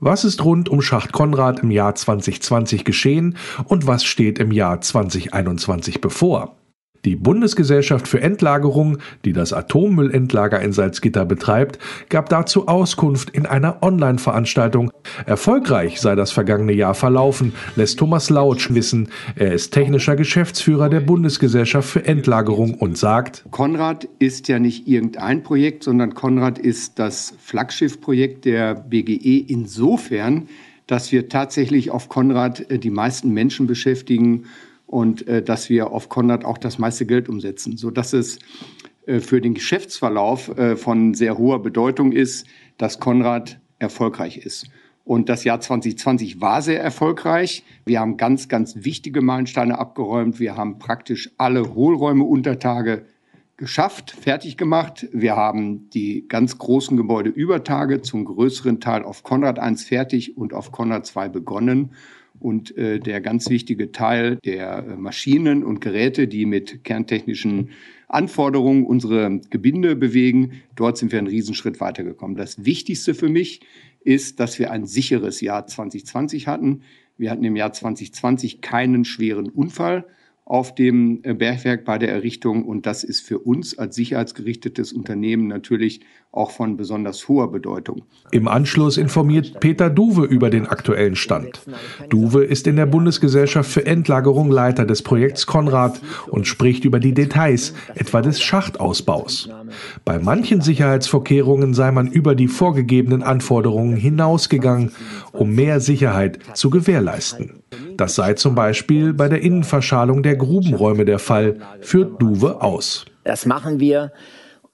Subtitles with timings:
[0.00, 4.80] Was ist rund um Schacht Konrad im Jahr 2020 geschehen und was steht im Jahr
[4.80, 6.54] 2021 bevor?
[7.04, 11.78] Die Bundesgesellschaft für Endlagerung, die das Atommüllendlager in Salzgitter betreibt,
[12.08, 14.90] gab dazu Auskunft in einer Online-Veranstaltung.
[15.24, 19.08] Erfolgreich sei das vergangene Jahr verlaufen, lässt Thomas Lautsch wissen.
[19.36, 25.42] Er ist technischer Geschäftsführer der Bundesgesellschaft für Endlagerung und sagt, Konrad ist ja nicht irgendein
[25.42, 30.48] Projekt, sondern Konrad ist das Flaggschiffprojekt der BGE insofern,
[30.88, 34.46] dass wir tatsächlich auf Konrad äh, die meisten Menschen beschäftigen
[34.88, 38.38] und äh, dass wir auf Konrad auch das meiste Geld umsetzen, sodass es
[39.06, 42.46] äh, für den Geschäftsverlauf äh, von sehr hoher Bedeutung ist,
[42.78, 44.66] dass Konrad erfolgreich ist.
[45.04, 47.64] Und das Jahr 2020 war sehr erfolgreich.
[47.86, 50.40] Wir haben ganz, ganz wichtige Meilensteine abgeräumt.
[50.40, 53.06] Wir haben praktisch alle Hohlräume Untertage
[53.56, 55.08] geschafft, fertig gemacht.
[55.12, 60.72] Wir haben die ganz großen Gebäudeübertage zum größeren Teil auf Konrad 1 fertig und auf
[60.72, 61.92] Konrad 2 begonnen.
[62.40, 67.70] Und äh, der ganz wichtige Teil der äh, Maschinen und Geräte, die mit kerntechnischen
[68.08, 72.36] Anforderungen unsere Gebinde bewegen, dort sind wir einen Riesenschritt weitergekommen.
[72.36, 73.60] Das Wichtigste für mich
[74.00, 76.82] ist, dass wir ein sicheres Jahr 2020 hatten.
[77.16, 80.06] Wir hatten im Jahr 2020 keinen schweren Unfall
[80.48, 82.64] auf dem äh, Bergwerk bei der Errichtung.
[82.64, 86.00] Und das ist für uns als sicherheitsgerichtetes Unternehmen natürlich
[86.32, 88.02] auch von besonders hoher Bedeutung.
[88.30, 91.60] Im Anschluss informiert Peter Duwe über den aktuellen Stand.
[92.08, 97.12] Duwe ist in der Bundesgesellschaft für Endlagerung Leiter des Projekts Konrad und spricht über die
[97.12, 99.50] Details, etwa des Schachtausbaus.
[100.04, 104.92] Bei manchen Sicherheitsvorkehrungen sei man über die vorgegebenen Anforderungen hinausgegangen,
[105.32, 107.62] um mehr Sicherheit zu gewährleisten.
[107.98, 113.04] Das sei zum Beispiel bei der Innenverschalung der Grubenräume der Fall, führt Duwe aus.
[113.24, 114.12] Das machen wir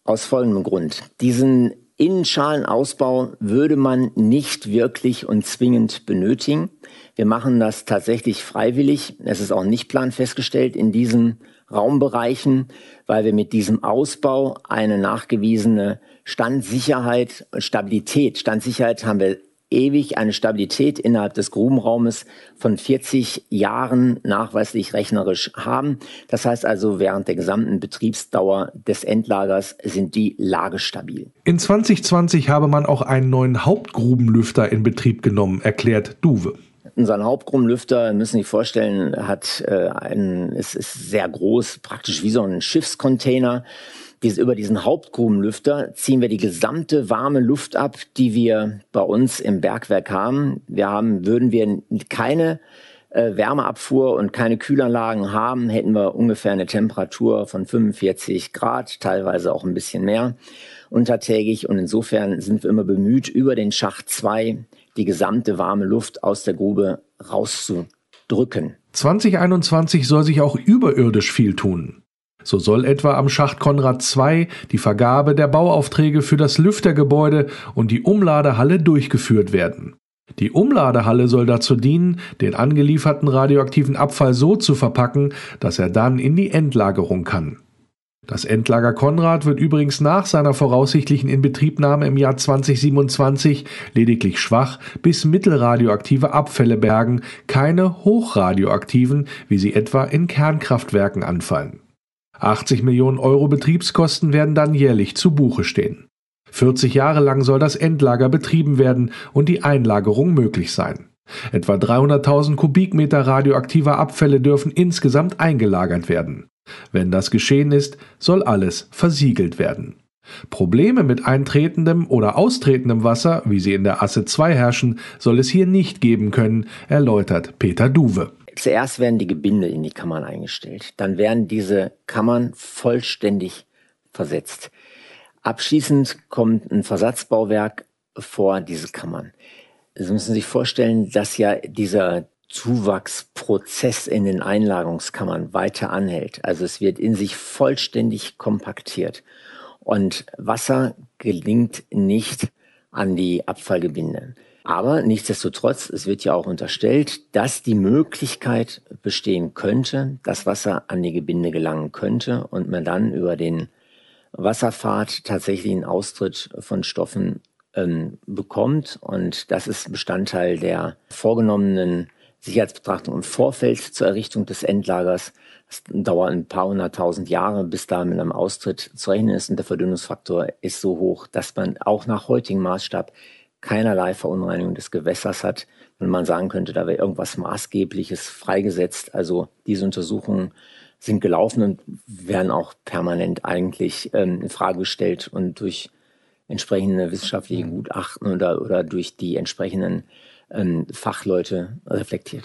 [0.05, 1.03] aus folgendem Grund.
[1.23, 6.69] Diesen Innenschalenausbau würde man nicht wirklich und zwingend benötigen.
[7.17, 9.17] Wir machen das tatsächlich freiwillig.
[9.25, 11.41] Es ist auch nicht planfestgestellt in diesen
[11.73, 12.69] Raumbereichen,
[13.07, 19.39] weil wir mit diesem Ausbau eine nachgewiesene Standsicherheit und Stabilität, Standsicherheit haben wir
[19.75, 22.25] ewig eine Stabilität innerhalb des Grubenraumes
[22.57, 25.99] von 40 Jahren nachweislich rechnerisch haben.
[26.29, 31.31] Das heißt also, während der gesamten Betriebsdauer des Endlagers sind die lagestabil.
[31.45, 36.55] In 2020 habe man auch einen neuen Hauptgrubenlüfter in Betrieb genommen, erklärt Duwe.
[36.97, 42.31] Unser Hauptgrummenlüfter, müssen Sie sich vorstellen, hat äh, einen, es ist sehr groß, praktisch wie
[42.31, 43.65] so ein Schiffscontainer.
[44.25, 49.39] Dies, über diesen Hauptgrubenlüfter ziehen wir die gesamte warme Luft ab, die wir bei uns
[49.39, 50.63] im Bergwerk haben.
[50.67, 52.59] Wir haben, würden wir keine
[53.11, 59.53] äh, Wärmeabfuhr und keine Kühlanlagen haben, hätten wir ungefähr eine Temperatur von 45 Grad, teilweise
[59.53, 60.37] auch ein bisschen mehr
[60.89, 61.69] untertägig.
[61.69, 64.65] Und insofern sind wir immer bemüht, über den Schacht 2
[64.97, 68.77] die gesamte warme Luft aus der Grube rauszudrücken.
[68.93, 72.04] 2021 soll sich auch überirdisch viel tun.
[72.45, 77.91] So soll etwa am Schacht Konrad II die Vergabe der Bauaufträge für das Lüftergebäude und
[77.91, 79.97] die Umladehalle durchgeführt werden.
[80.39, 86.19] Die Umladehalle soll dazu dienen, den angelieferten radioaktiven Abfall so zu verpacken, dass er dann
[86.19, 87.59] in die Endlagerung kann.
[88.27, 95.27] Das Endlager Konrad wird übrigens nach seiner voraussichtlichen Inbetriebnahme im Jahr 2027 lediglich schwach bis
[95.27, 101.81] mittelradioaktive Abfälle bergen, keine hochradioaktiven, wie sie etwa in Kernkraftwerken anfallen.
[102.45, 106.09] 80 Millionen Euro Betriebskosten werden dann jährlich zu Buche stehen.
[106.51, 111.09] 40 Jahre lang soll das Endlager betrieben werden und die Einlagerung möglich sein.
[111.53, 116.47] Etwa 300.000 Kubikmeter radioaktiver Abfälle dürfen insgesamt eingelagert werden.
[116.93, 119.97] Wenn das geschehen ist, soll alles versiegelt werden.
[120.49, 125.51] Probleme mit eintretendem oder austretendem Wasser, wie sie in der Asse 2 herrschen, soll es
[125.51, 128.33] hier nicht geben können, erläutert Peter Duwe.
[128.57, 130.95] Zuerst werden die Gebinde in die Kammern eingestellt.
[130.97, 133.67] Dann werden diese Kammern vollständig
[134.13, 134.71] versetzt.
[135.43, 137.85] Abschließend kommt ein Versatzbauwerk
[138.17, 139.33] vor diese Kammern.
[139.95, 146.45] Sie müssen sich vorstellen, dass ja dieser Zuwachsprozess in den Einlagerungskammern weiter anhält.
[146.45, 149.23] Also es wird in sich vollständig kompaktiert.
[149.81, 152.49] Und Wasser gelingt nicht
[152.91, 154.35] an die Abfallgebinde.
[154.67, 161.03] Aber nichtsdestotrotz, es wird ja auch unterstellt, dass die Möglichkeit bestehen könnte, dass Wasser an
[161.03, 163.69] die Gebinde gelangen könnte und man dann über den
[164.33, 167.43] Wasserpfad tatsächlich einen Austritt von Stoffen
[167.75, 168.99] ähm, bekommt.
[169.03, 172.09] Und das ist Bestandteil der vorgenommenen
[172.41, 175.35] Sicherheitsbetrachtung im Vorfeld zur Errichtung des Endlagers.
[175.69, 179.51] Es dauert ein paar hunderttausend Jahre, bis da mit einem Austritt zu rechnen ist.
[179.51, 183.13] Und der Verdünnungsfaktor ist so hoch, dass man auch nach heutigem Maßstab
[183.65, 185.67] keinerlei Verunreinigung des Gewässers hat.
[185.99, 189.15] Wenn man sagen könnte, da wäre irgendwas Maßgebliches freigesetzt.
[189.15, 190.53] Also diese Untersuchungen
[190.99, 195.91] sind gelaufen und werden auch permanent eigentlich ähm, in Frage gestellt und durch
[196.47, 200.05] entsprechende wissenschaftliche Gutachten oder, oder durch die entsprechenden
[200.51, 202.45] ähm, Fachleute reflektiert.